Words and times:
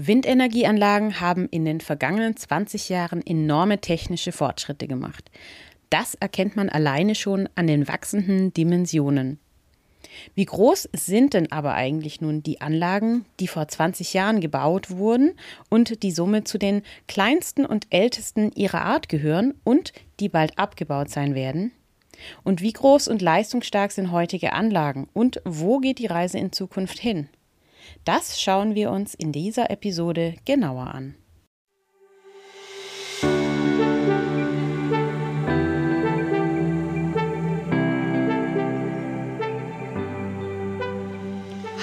Windenergieanlagen 0.00 1.20
haben 1.20 1.48
in 1.48 1.64
den 1.64 1.80
vergangenen 1.80 2.36
20 2.36 2.88
Jahren 2.88 3.20
enorme 3.26 3.80
technische 3.80 4.30
Fortschritte 4.30 4.86
gemacht. 4.86 5.28
Das 5.90 6.14
erkennt 6.14 6.54
man 6.54 6.68
alleine 6.68 7.16
schon 7.16 7.48
an 7.56 7.66
den 7.66 7.88
wachsenden 7.88 8.54
Dimensionen. 8.54 9.40
Wie 10.36 10.44
groß 10.44 10.88
sind 10.92 11.34
denn 11.34 11.50
aber 11.50 11.74
eigentlich 11.74 12.20
nun 12.20 12.44
die 12.44 12.60
Anlagen, 12.60 13.24
die 13.40 13.48
vor 13.48 13.66
20 13.66 14.14
Jahren 14.14 14.40
gebaut 14.40 14.90
wurden 14.90 15.34
und 15.68 16.04
die 16.04 16.12
somit 16.12 16.46
zu 16.46 16.58
den 16.58 16.82
kleinsten 17.08 17.66
und 17.66 17.88
ältesten 17.90 18.52
ihrer 18.52 18.82
Art 18.82 19.08
gehören 19.08 19.54
und 19.64 19.92
die 20.20 20.28
bald 20.28 20.56
abgebaut 20.58 21.10
sein 21.10 21.34
werden? 21.34 21.72
Und 22.44 22.62
wie 22.62 22.72
groß 22.72 23.08
und 23.08 23.20
leistungsstark 23.20 23.90
sind 23.90 24.12
heutige 24.12 24.52
Anlagen 24.52 25.08
und 25.12 25.42
wo 25.44 25.78
geht 25.78 25.98
die 25.98 26.06
Reise 26.06 26.38
in 26.38 26.52
Zukunft 26.52 27.00
hin? 27.00 27.28
Das 28.04 28.40
schauen 28.40 28.74
wir 28.74 28.90
uns 28.90 29.14
in 29.14 29.32
dieser 29.32 29.70
Episode 29.70 30.34
genauer 30.44 30.94
an. 30.94 31.14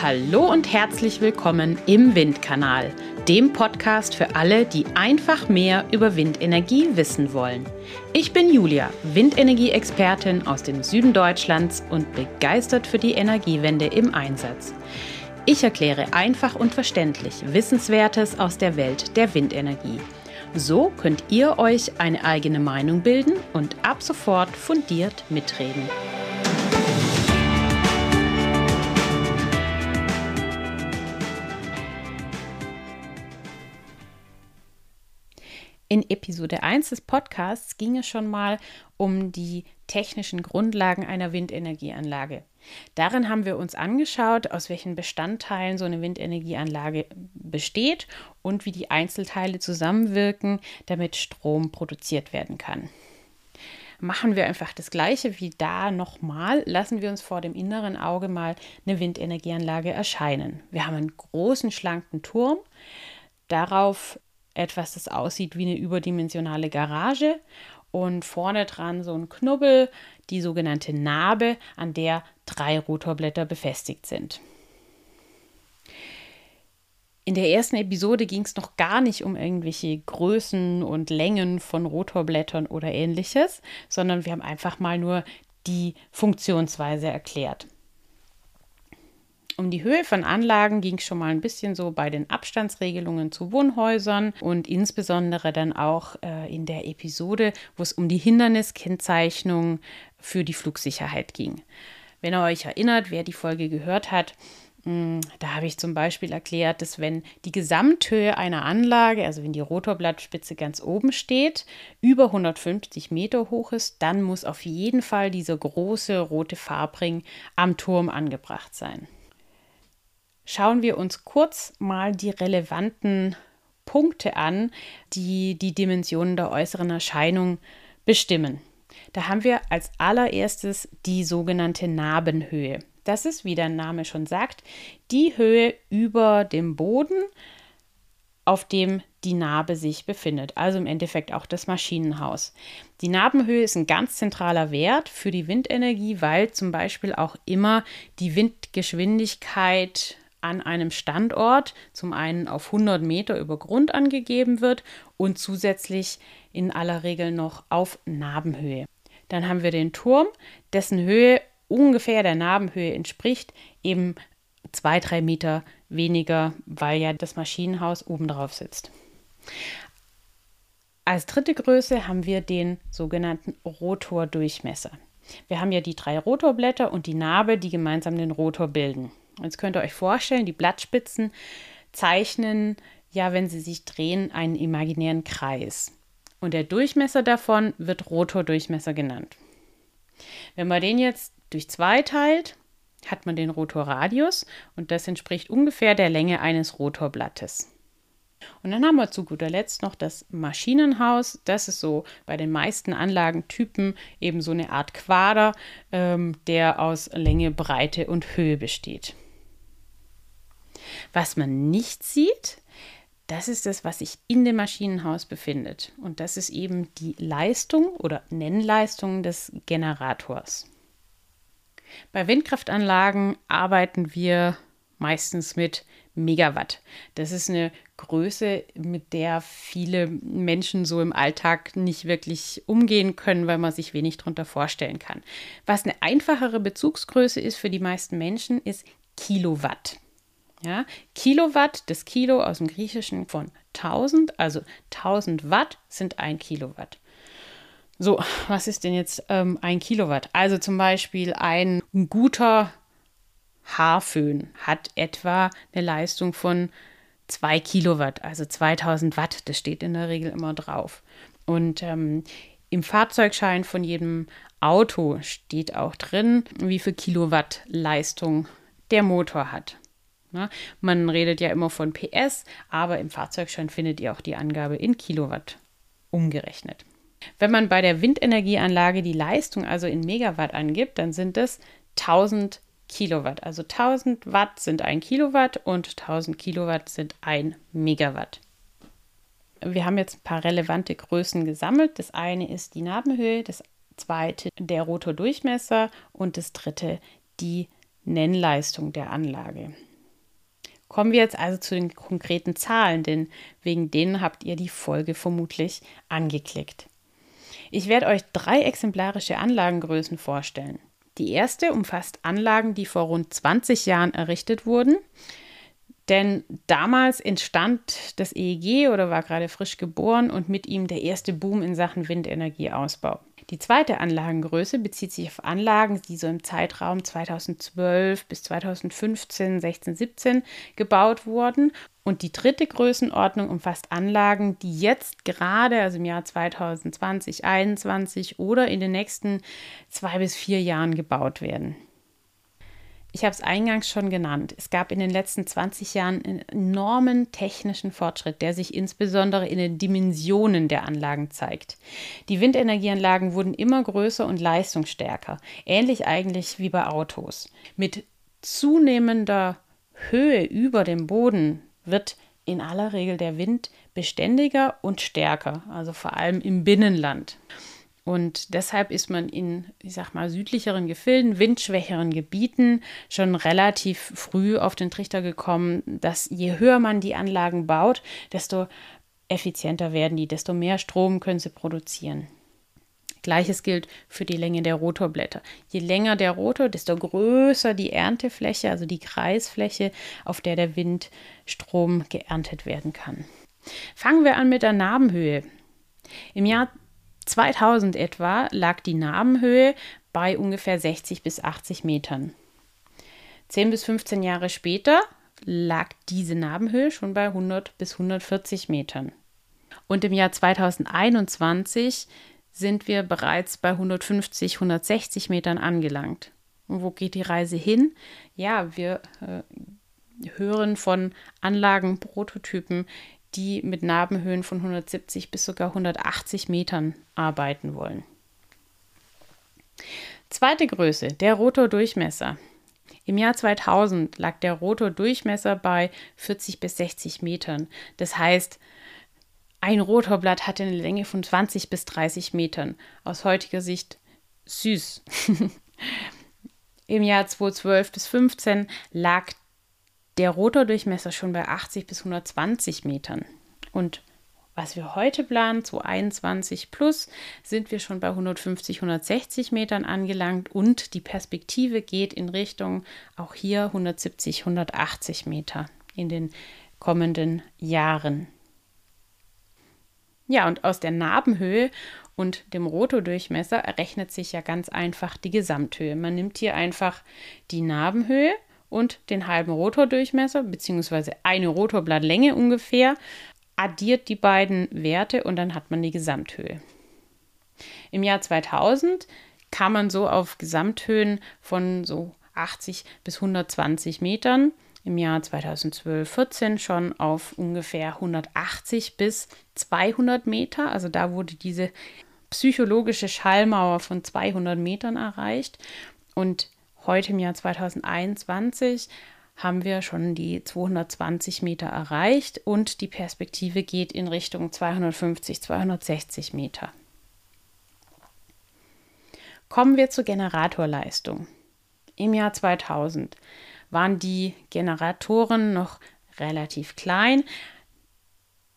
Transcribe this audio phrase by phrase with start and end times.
[0.01, 2.93] Hallo und herzlich willkommen im Windkanal,
[3.27, 7.65] dem Podcast für alle, die einfach mehr über Windenergie wissen wollen.
[8.13, 14.75] Ich bin Julia, Windenergie-Expertin aus dem Süden Deutschlands und begeistert für die Energiewende im Einsatz.
[15.47, 19.99] Ich erkläre einfach und verständlich Wissenswertes aus der Welt der Windenergie.
[20.55, 25.87] So könnt ihr euch eine eigene Meinung bilden und ab sofort fundiert mitreden.
[35.87, 38.57] In Episode 1 des Podcasts ging es schon mal
[38.97, 42.43] um die technischen Grundlagen einer Windenergieanlage.
[42.95, 48.07] Darin haben wir uns angeschaut, aus welchen Bestandteilen so eine Windenergieanlage besteht
[48.41, 52.89] und wie die Einzelteile zusammenwirken, damit Strom produziert werden kann.
[53.99, 58.27] Machen wir einfach das gleiche wie da nochmal, lassen wir uns vor dem inneren Auge
[58.27, 58.55] mal
[58.85, 60.61] eine Windenergieanlage erscheinen.
[60.69, 62.57] Wir haben einen großen, schlanken Turm,
[63.47, 64.19] darauf
[64.53, 67.39] etwas, das aussieht wie eine überdimensionale Garage
[67.95, 69.89] und vorne dran so ein Knubbel,
[70.29, 74.41] die sogenannte Narbe, an der drei Rotorblätter befestigt sind.
[77.23, 81.85] In der ersten Episode ging es noch gar nicht um irgendwelche Größen und Längen von
[81.85, 85.23] Rotorblättern oder ähnliches, sondern wir haben einfach mal nur
[85.65, 87.65] die Funktionsweise erklärt.
[89.57, 93.31] Um die Höhe von Anlagen ging es schon mal ein bisschen so bei den Abstandsregelungen
[93.31, 99.79] zu Wohnhäusern und insbesondere dann auch äh, in der Episode, wo es um die Hinderniskennzeichnung
[100.19, 101.61] für die Flugsicherheit ging.
[102.19, 104.33] Wenn ihr euch erinnert, wer die Folge gehört hat,
[104.83, 109.53] hm, da habe ich zum Beispiel erklärt, dass wenn die Gesamthöhe einer Anlage, also wenn
[109.53, 111.65] die Rotorblattspitze ganz oben steht,
[112.01, 117.23] über 150 Meter hoch ist, dann muss auf jeden Fall dieser große rote Farbring
[117.55, 119.07] am Turm angebracht sein
[120.45, 123.35] schauen wir uns kurz mal die relevanten
[123.85, 124.71] Punkte an,
[125.13, 127.59] die die Dimensionen der äußeren Erscheinung
[128.05, 128.61] bestimmen.
[129.13, 132.79] Da haben wir als allererstes die sogenannte Narbenhöhe.
[133.03, 134.63] Das ist, wie der Name schon sagt,
[135.11, 137.23] die Höhe über dem Boden,
[138.45, 142.53] auf dem die Narbe sich befindet, also im Endeffekt auch das Maschinenhaus.
[143.01, 147.83] Die Narbenhöhe ist ein ganz zentraler Wert für die Windenergie, weil zum Beispiel auch immer
[148.19, 154.83] die Windgeschwindigkeit an einem Standort zum einen auf 100 Meter über Grund angegeben wird
[155.17, 156.19] und zusätzlich
[156.53, 158.85] in aller Regel noch auf Narbenhöhe.
[159.27, 160.27] Dann haben wir den Turm,
[160.71, 164.15] dessen Höhe ungefähr der Narbenhöhe entspricht, eben
[164.71, 168.91] zwei, drei Meter weniger, weil ja das Maschinenhaus oben drauf sitzt.
[171.05, 174.91] Als dritte Größe haben wir den sogenannten Rotordurchmesser.
[175.47, 179.11] Wir haben ja die drei Rotorblätter und die Narbe, die gemeinsam den Rotor bilden.
[179.41, 181.31] Jetzt könnt ihr euch vorstellen, die Blattspitzen
[181.91, 182.77] zeichnen
[183.15, 185.93] ja, wenn sie sich drehen, einen imaginären Kreis.
[186.41, 189.37] Und der Durchmesser davon wird Rotordurchmesser genannt.
[190.55, 192.57] Wenn man den jetzt durch zwei teilt,
[193.07, 194.45] hat man den Rotorradius
[194.75, 197.71] und das entspricht ungefähr der Länge eines Rotorblattes.
[198.63, 201.39] Und dann haben wir zu guter Letzt noch das Maschinenhaus.
[201.45, 205.53] Das ist so bei den meisten Anlagentypen eben so eine Art Quader,
[205.91, 209.15] ähm, der aus Länge, Breite und Höhe besteht.
[211.13, 212.57] Was man nicht sieht,
[213.27, 215.91] das ist das, was sich in dem Maschinenhaus befindet.
[216.01, 220.69] Und das ist eben die Leistung oder Nennleistung des Generators.
[222.11, 224.57] Bei Windkraftanlagen arbeiten wir
[224.97, 226.81] meistens mit Megawatt.
[227.15, 233.47] Das ist eine Größe, mit der viele Menschen so im Alltag nicht wirklich umgehen können,
[233.47, 235.23] weil man sich wenig darunter vorstellen kann.
[235.65, 238.85] Was eine einfachere Bezugsgröße ist für die meisten Menschen, ist
[239.17, 239.97] Kilowatt.
[240.65, 246.97] Ja, Kilowatt, das Kilo aus dem Griechischen von 1000, also 1000 Watt sind ein Kilowatt.
[247.99, 250.29] So, was ist denn jetzt ähm, ein Kilowatt?
[250.33, 252.73] Also zum Beispiel ein guter
[253.63, 256.69] Haarföhn hat etwa eine Leistung von
[257.27, 259.47] 2 Kilowatt, also 2000 Watt.
[259.47, 261.03] Das steht in der Regel immer drauf.
[261.45, 262.23] Und ähm,
[262.69, 264.27] im Fahrzeugschein von jedem
[264.59, 268.47] Auto steht auch drin, wie viel Kilowatt Leistung
[268.91, 269.77] der Motor hat.
[270.35, 270.49] Ja,
[270.81, 274.97] man redet ja immer von PS, aber im Fahrzeugschein findet ihr auch die Angabe in
[274.97, 275.57] Kilowatt
[276.11, 276.85] umgerechnet.
[277.39, 281.59] Wenn man bei der Windenergieanlage die Leistung also in Megawatt angibt, dann sind es
[281.99, 283.43] 1000 Kilowatt.
[283.43, 288.41] Also 1000 Watt sind ein Kilowatt und 1000 Kilowatt sind ein Megawatt.
[289.61, 291.97] Wir haben jetzt ein paar relevante Größen gesammelt.
[291.97, 293.63] Das eine ist die Nabenhöhe, das
[293.97, 296.99] zweite der Rotordurchmesser und das dritte
[297.39, 297.67] die
[298.03, 299.73] Nennleistung der Anlage.
[300.87, 303.29] Kommen wir jetzt also zu den konkreten Zahlen, denn
[303.61, 306.87] wegen denen habt ihr die Folge vermutlich angeklickt.
[307.71, 310.79] Ich werde euch drei exemplarische Anlagengrößen vorstellen.
[311.17, 314.97] Die erste umfasst Anlagen, die vor rund 20 Jahren errichtet wurden.
[316.09, 321.33] Denn damals entstand das EEG oder war gerade frisch geboren und mit ihm der erste
[321.33, 323.19] Boom in Sachen Windenergieausbau.
[323.51, 329.95] Die zweite Anlagengröße bezieht sich auf Anlagen, die so im Zeitraum 2012 bis 2015, 16,
[329.95, 330.43] 17
[330.75, 331.71] gebaut wurden.
[332.03, 338.67] Und die dritte Größenordnung umfasst Anlagen, die jetzt gerade, also im Jahr 2020, 2021 oder
[338.67, 339.41] in den nächsten
[339.89, 341.75] zwei bis vier Jahren gebaut werden.
[343.15, 344.53] Ich habe es eingangs schon genannt.
[344.57, 349.57] Es gab in den letzten 20 Jahren einen enormen technischen Fortschritt, der sich insbesondere in
[349.57, 351.77] den Dimensionen der Anlagen zeigt.
[352.27, 357.49] Die Windenergieanlagen wurden immer größer und leistungsstärker, ähnlich eigentlich wie bei Autos.
[357.77, 358.03] Mit
[358.41, 359.59] zunehmender
[360.09, 366.17] Höhe über dem Boden wird in aller Regel der Wind beständiger und stärker, also vor
[366.17, 367.37] allem im Binnenland.
[368.05, 374.57] Und deshalb ist man in, ich sag mal, südlicheren Gefilden, windschwächeren Gebieten schon relativ früh
[374.57, 378.67] auf den Trichter gekommen, dass je höher man die Anlagen baut, desto
[379.27, 382.27] effizienter werden die, desto mehr Strom können sie produzieren.
[383.23, 385.41] Gleiches gilt für die Länge der Rotorblätter.
[385.69, 389.91] Je länger der Rotor, desto größer die Erntefläche, also die Kreisfläche,
[390.25, 393.25] auf der der Windstrom geerntet werden kann.
[393.95, 395.41] Fangen wir an mit der Narbenhöhe.
[396.35, 396.69] Im Jahr
[397.25, 399.75] 2000 etwa lag die Narbenhöhe
[400.13, 402.33] bei ungefähr 60 bis 80 Metern.
[403.49, 405.01] 10 bis 15 Jahre später
[405.43, 409.11] lag diese Narbenhöhe schon bei 100 bis 140 Metern.
[409.87, 412.07] Und im Jahr 2021
[412.51, 416.31] sind wir bereits bei 150, 160 Metern angelangt.
[416.67, 417.93] Und wo geht die Reise hin?
[418.35, 419.43] Ja, wir äh,
[420.37, 422.85] hören von Anlagen, Prototypen,
[423.35, 428.03] die mit Narbenhöhen von 170 bis sogar 180 Metern arbeiten wollen.
[430.29, 432.37] Zweite Größe, der Rotordurchmesser.
[433.05, 437.67] Im Jahr 2000 lag der Rotordurchmesser bei 40 bis 60 Metern.
[437.97, 438.59] Das heißt,
[439.61, 442.75] ein Rotorblatt hatte eine Länge von 20 bis 30 Metern.
[443.03, 443.99] Aus heutiger Sicht
[444.45, 445.03] süß.
[446.87, 449.31] Im Jahr 2012 bis 2015 lag
[450.17, 453.25] der Rotordurchmesser schon bei 80 bis 120 Metern.
[453.71, 454.01] Und
[454.55, 457.09] was wir heute planen, zu 21 plus,
[457.43, 462.85] sind wir schon bei 150, 160 Metern angelangt und die Perspektive geht in Richtung
[463.17, 466.31] auch hier 170, 180 Meter in den
[466.79, 468.27] kommenden Jahren.
[470.27, 471.69] Ja, und aus der Narbenhöhe
[472.15, 475.97] und dem Rotordurchmesser errechnet sich ja ganz einfach die Gesamthöhe.
[475.97, 477.03] Man nimmt hier einfach
[477.51, 478.33] die Narbenhöhe
[478.69, 482.95] und den halben Rotordurchmesser, beziehungsweise eine Rotorblattlänge ungefähr,
[483.55, 486.61] addiert die beiden Werte und dann hat man die Gesamthöhe.
[487.91, 489.07] Im Jahr 2000
[489.51, 494.51] kam man so auf Gesamthöhen von so 80 bis 120 Metern.
[494.83, 500.71] Im Jahr 2012-14 schon auf ungefähr 180 bis 200 Meter.
[500.71, 501.71] Also da wurde diese
[502.29, 505.57] psychologische Schallmauer von 200 Metern erreicht.
[506.13, 506.49] Und
[506.87, 508.89] heute im Jahr 2021
[509.35, 516.33] haben wir schon die 220 Meter erreicht und die Perspektive geht in Richtung 250, 260
[516.33, 516.71] Meter.
[519.49, 521.27] Kommen wir zur Generatorleistung.
[521.95, 523.15] Im Jahr 2000
[523.69, 525.79] waren die Generatoren noch
[526.19, 527.23] relativ klein,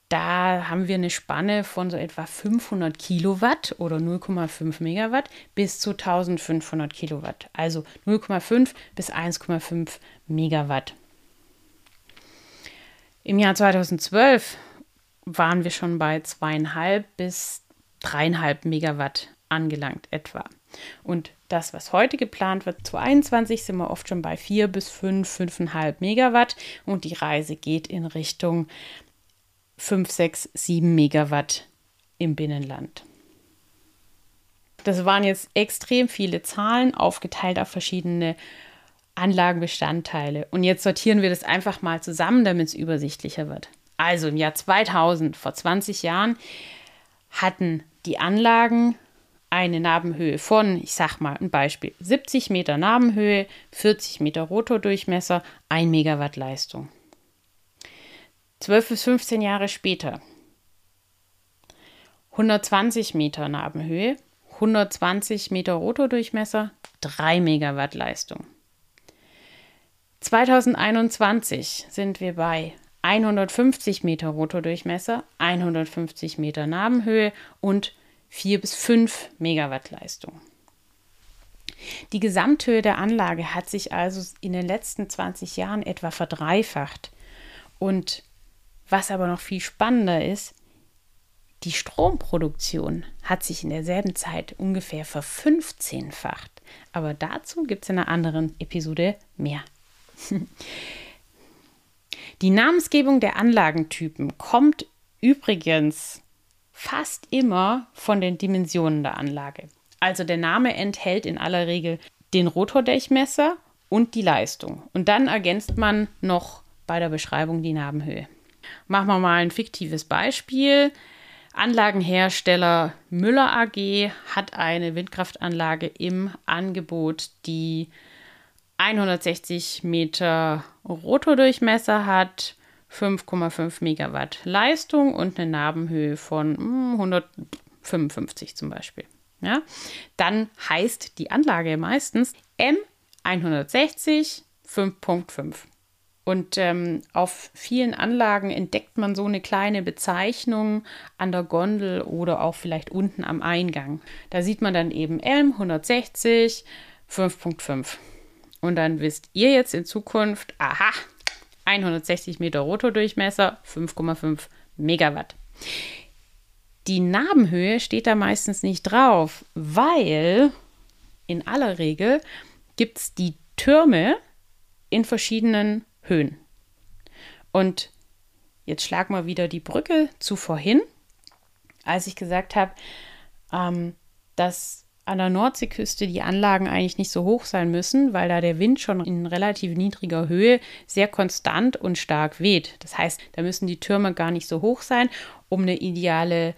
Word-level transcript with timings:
da 0.08 0.68
haben 0.68 0.88
wir 0.88 0.94
eine 0.94 1.10
Spanne 1.10 1.64
von 1.64 1.90
so 1.90 1.96
etwa 1.96 2.24
500 2.24 2.98
Kilowatt 2.98 3.74
oder 3.78 3.96
0,5 3.96 4.82
Megawatt 4.82 5.28
bis 5.54 5.80
zu 5.80 5.90
1500 5.90 6.92
Kilowatt. 6.92 7.50
Also 7.52 7.84
0,5 8.06 8.70
bis 8.94 9.12
1,5 9.12 9.98
Megawatt. 10.26 10.94
Im 13.22 13.38
Jahr 13.38 13.54
2012 13.54 14.56
waren 15.26 15.64
wir 15.64 15.70
schon 15.70 15.98
bei 15.98 16.20
zweieinhalb 16.20 17.04
bis 17.18 17.62
dreieinhalb 18.00 18.64
Megawatt 18.64 19.28
angelangt 19.50 20.08
etwa. 20.10 20.44
Und 21.02 21.32
das, 21.48 21.72
was 21.72 21.92
heute 21.92 22.16
geplant 22.16 22.66
wird, 22.66 22.86
2021 22.86 23.64
sind 23.64 23.76
wir 23.76 23.90
oft 23.90 24.08
schon 24.08 24.22
bei 24.22 24.36
4 24.36 24.68
bis 24.68 24.88
5, 24.88 25.28
5,5 25.28 25.96
Megawatt 26.00 26.56
und 26.86 27.04
die 27.04 27.14
Reise 27.14 27.56
geht 27.56 27.86
in 27.86 28.06
Richtung 28.06 28.68
5, 29.78 30.10
6, 30.10 30.50
7 30.54 30.94
Megawatt 30.94 31.66
im 32.18 32.34
Binnenland. 32.34 33.04
Das 34.84 35.04
waren 35.04 35.24
jetzt 35.24 35.48
extrem 35.54 36.08
viele 36.08 36.42
Zahlen, 36.42 36.94
aufgeteilt 36.94 37.58
auf 37.58 37.68
verschiedene 37.68 38.36
Anlagenbestandteile. 39.14 40.46
Und 40.50 40.64
jetzt 40.64 40.82
sortieren 40.82 41.22
wir 41.22 41.30
das 41.30 41.44
einfach 41.44 41.82
mal 41.82 42.02
zusammen, 42.02 42.44
damit 42.44 42.68
es 42.68 42.74
übersichtlicher 42.74 43.48
wird. 43.48 43.68
Also 43.96 44.28
im 44.28 44.36
Jahr 44.36 44.54
2000, 44.54 45.36
vor 45.36 45.54
20 45.54 46.02
Jahren, 46.02 46.36
hatten 47.30 47.82
die 48.06 48.18
Anlagen 48.18 48.94
eine 49.50 49.80
Nabenhöhe 49.80 50.38
von, 50.38 50.80
ich 50.82 50.92
sag 50.92 51.20
mal 51.20 51.36
ein 51.40 51.50
Beispiel, 51.50 51.94
70 52.00 52.50
Meter 52.50 52.78
Nabenhöhe, 52.78 53.46
40 53.72 54.20
Meter 54.20 54.42
Rotordurchmesser, 54.42 55.42
1 55.68 55.90
Megawatt 55.90 56.36
Leistung. 56.36 56.88
12 58.68 58.88
bis 58.90 59.04
15 59.04 59.40
Jahre 59.40 59.66
später 59.66 60.20
120 62.32 63.14
Meter 63.14 63.48
Nabenhöhe, 63.48 64.18
120 64.56 65.50
Meter 65.50 65.72
Rotordurchmesser, 65.72 66.72
3 67.00 67.40
Megawatt 67.40 67.94
Leistung. 67.94 68.44
2021 70.20 71.86
sind 71.88 72.20
wir 72.20 72.34
bei 72.34 72.74
150 73.00 74.04
Meter 74.04 74.28
Rotordurchmesser, 74.28 75.24
150 75.38 76.36
Meter 76.36 76.66
Nabenhöhe 76.66 77.32
und 77.62 77.94
4 78.28 78.60
bis 78.60 78.74
5 78.74 79.30
Megawatt 79.38 79.90
Leistung. 79.92 80.42
Die 82.12 82.20
Gesamthöhe 82.20 82.82
der 82.82 82.98
Anlage 82.98 83.54
hat 83.54 83.70
sich 83.70 83.94
also 83.94 84.20
in 84.42 84.52
den 84.52 84.66
letzten 84.66 85.08
20 85.08 85.56
Jahren 85.56 85.82
etwa 85.82 86.10
verdreifacht. 86.10 87.12
Und 87.78 88.24
was 88.88 89.10
aber 89.10 89.26
noch 89.26 89.40
viel 89.40 89.60
spannender 89.60 90.24
ist, 90.24 90.54
die 91.64 91.72
Stromproduktion 91.72 93.04
hat 93.22 93.42
sich 93.42 93.64
in 93.64 93.70
derselben 93.70 94.14
Zeit 94.14 94.54
ungefähr 94.58 95.04
verfünfzehnfacht. 95.04 96.50
Aber 96.92 97.14
dazu 97.14 97.64
gibt 97.64 97.84
es 97.84 97.90
in 97.90 97.98
einer 97.98 98.08
anderen 98.08 98.54
Episode 98.60 99.16
mehr. 99.36 99.62
Die 102.42 102.50
Namensgebung 102.50 103.18
der 103.18 103.36
Anlagentypen 103.36 104.38
kommt 104.38 104.86
übrigens 105.20 106.22
fast 106.70 107.26
immer 107.30 107.88
von 107.92 108.20
den 108.20 108.38
Dimensionen 108.38 109.02
der 109.02 109.18
Anlage. 109.18 109.68
Also 109.98 110.22
der 110.22 110.36
Name 110.36 110.74
enthält 110.74 111.26
in 111.26 111.38
aller 111.38 111.66
Regel 111.66 111.98
den 112.32 112.46
Rotordurchmesser 112.46 113.56
und 113.88 114.14
die 114.14 114.22
Leistung. 114.22 114.84
Und 114.92 115.08
dann 115.08 115.26
ergänzt 115.26 115.76
man 115.76 116.06
noch 116.20 116.62
bei 116.86 117.00
der 117.00 117.08
Beschreibung 117.08 117.62
die 117.64 117.72
Nabenhöhe. 117.72 118.28
Machen 118.86 119.06
wir 119.06 119.18
mal 119.18 119.42
ein 119.42 119.50
fiktives 119.50 120.04
Beispiel. 120.04 120.92
Anlagenhersteller 121.52 122.94
Müller 123.10 123.52
AG 123.52 124.10
hat 124.34 124.54
eine 124.54 124.94
Windkraftanlage 124.94 125.86
im 125.86 126.30
Angebot, 126.46 127.30
die 127.46 127.88
160 128.76 129.82
Meter 129.82 130.64
Rotordurchmesser 130.88 132.06
hat, 132.06 132.54
5,5 132.92 133.82
Megawatt 133.82 134.38
Leistung 134.44 135.14
und 135.14 135.38
eine 135.38 135.50
Nabenhöhe 135.50 136.16
von 136.16 136.56
155 136.92 138.50
hm, 138.50 138.56
zum 138.56 138.70
Beispiel. 138.70 139.04
Ja, 139.40 139.62
dann 140.16 140.48
heißt 140.68 141.18
die 141.18 141.30
Anlage 141.30 141.76
meistens 141.76 142.32
M160 142.58 144.42
5.5. 144.66 145.54
Und 146.28 146.58
ähm, 146.58 147.00
auf 147.14 147.50
vielen 147.54 147.94
Anlagen 147.94 148.50
entdeckt 148.50 148.98
man 148.98 149.14
so 149.14 149.24
eine 149.24 149.40
kleine 149.40 149.80
Bezeichnung 149.80 150.84
an 151.16 151.32
der 151.32 151.42
Gondel 151.42 152.02
oder 152.02 152.42
auch 152.42 152.54
vielleicht 152.54 152.90
unten 152.90 153.24
am 153.24 153.40
Eingang. 153.40 154.02
Da 154.28 154.42
sieht 154.42 154.60
man 154.60 154.74
dann 154.74 154.90
eben 154.90 155.22
M160 155.22 156.64
5.5. 157.10 157.96
Und 158.60 158.76
dann 158.76 159.00
wisst 159.00 159.30
ihr 159.32 159.52
jetzt 159.52 159.72
in 159.72 159.86
Zukunft, 159.86 160.54
aha, 160.58 160.90
160 161.64 162.40
Meter 162.40 162.60
Rotordurchmesser, 162.60 163.56
5,5 163.66 164.48
Megawatt. 164.76 165.34
Die 166.88 167.00
Nabenhöhe 167.00 167.80
steht 167.80 168.06
da 168.06 168.14
meistens 168.14 168.62
nicht 168.62 168.82
drauf, 168.82 169.46
weil 169.54 170.52
in 171.26 171.46
aller 171.46 171.78
Regel 171.78 172.20
gibt 172.76 172.98
es 172.98 173.14
die 173.14 173.32
Türme 173.56 174.18
in 174.90 175.06
verschiedenen 175.06 175.86
Höhen. 176.08 176.38
Und 177.52 177.90
jetzt 178.64 178.84
schlagen 178.84 179.14
wir 179.14 179.26
wieder 179.26 179.48
die 179.48 179.60
Brücke 179.60 180.08
zu 180.18 180.36
vorhin, 180.36 180.80
als 181.84 182.06
ich 182.06 182.16
gesagt 182.16 182.56
habe, 182.56 182.72
ähm, 183.52 183.94
dass 184.36 184.84
an 185.08 185.18
der 185.18 185.30
Nordseeküste 185.30 186.06
die 186.06 186.20
Anlagen 186.20 186.68
eigentlich 186.68 186.98
nicht 186.98 187.10
so 187.10 187.24
hoch 187.24 187.44
sein 187.44 187.70
müssen, 187.70 188.12
weil 188.12 188.28
da 188.28 188.42
der 188.42 188.58
Wind 188.58 188.78
schon 188.78 189.02
in 189.02 189.24
relativ 189.24 189.74
niedriger 189.74 190.28
Höhe 190.28 190.60
sehr 190.86 191.08
konstant 191.08 191.76
und 191.76 191.96
stark 191.96 192.40
weht. 192.40 192.74
Das 192.80 192.98
heißt, 192.98 193.18
da 193.32 193.42
müssen 193.42 193.66
die 193.66 193.80
Türme 193.80 194.12
gar 194.12 194.30
nicht 194.30 194.46
so 194.46 194.60
hoch 194.60 194.82
sein, 194.82 195.08
um 195.48 195.62
eine 195.62 195.78
ideale 195.78 196.54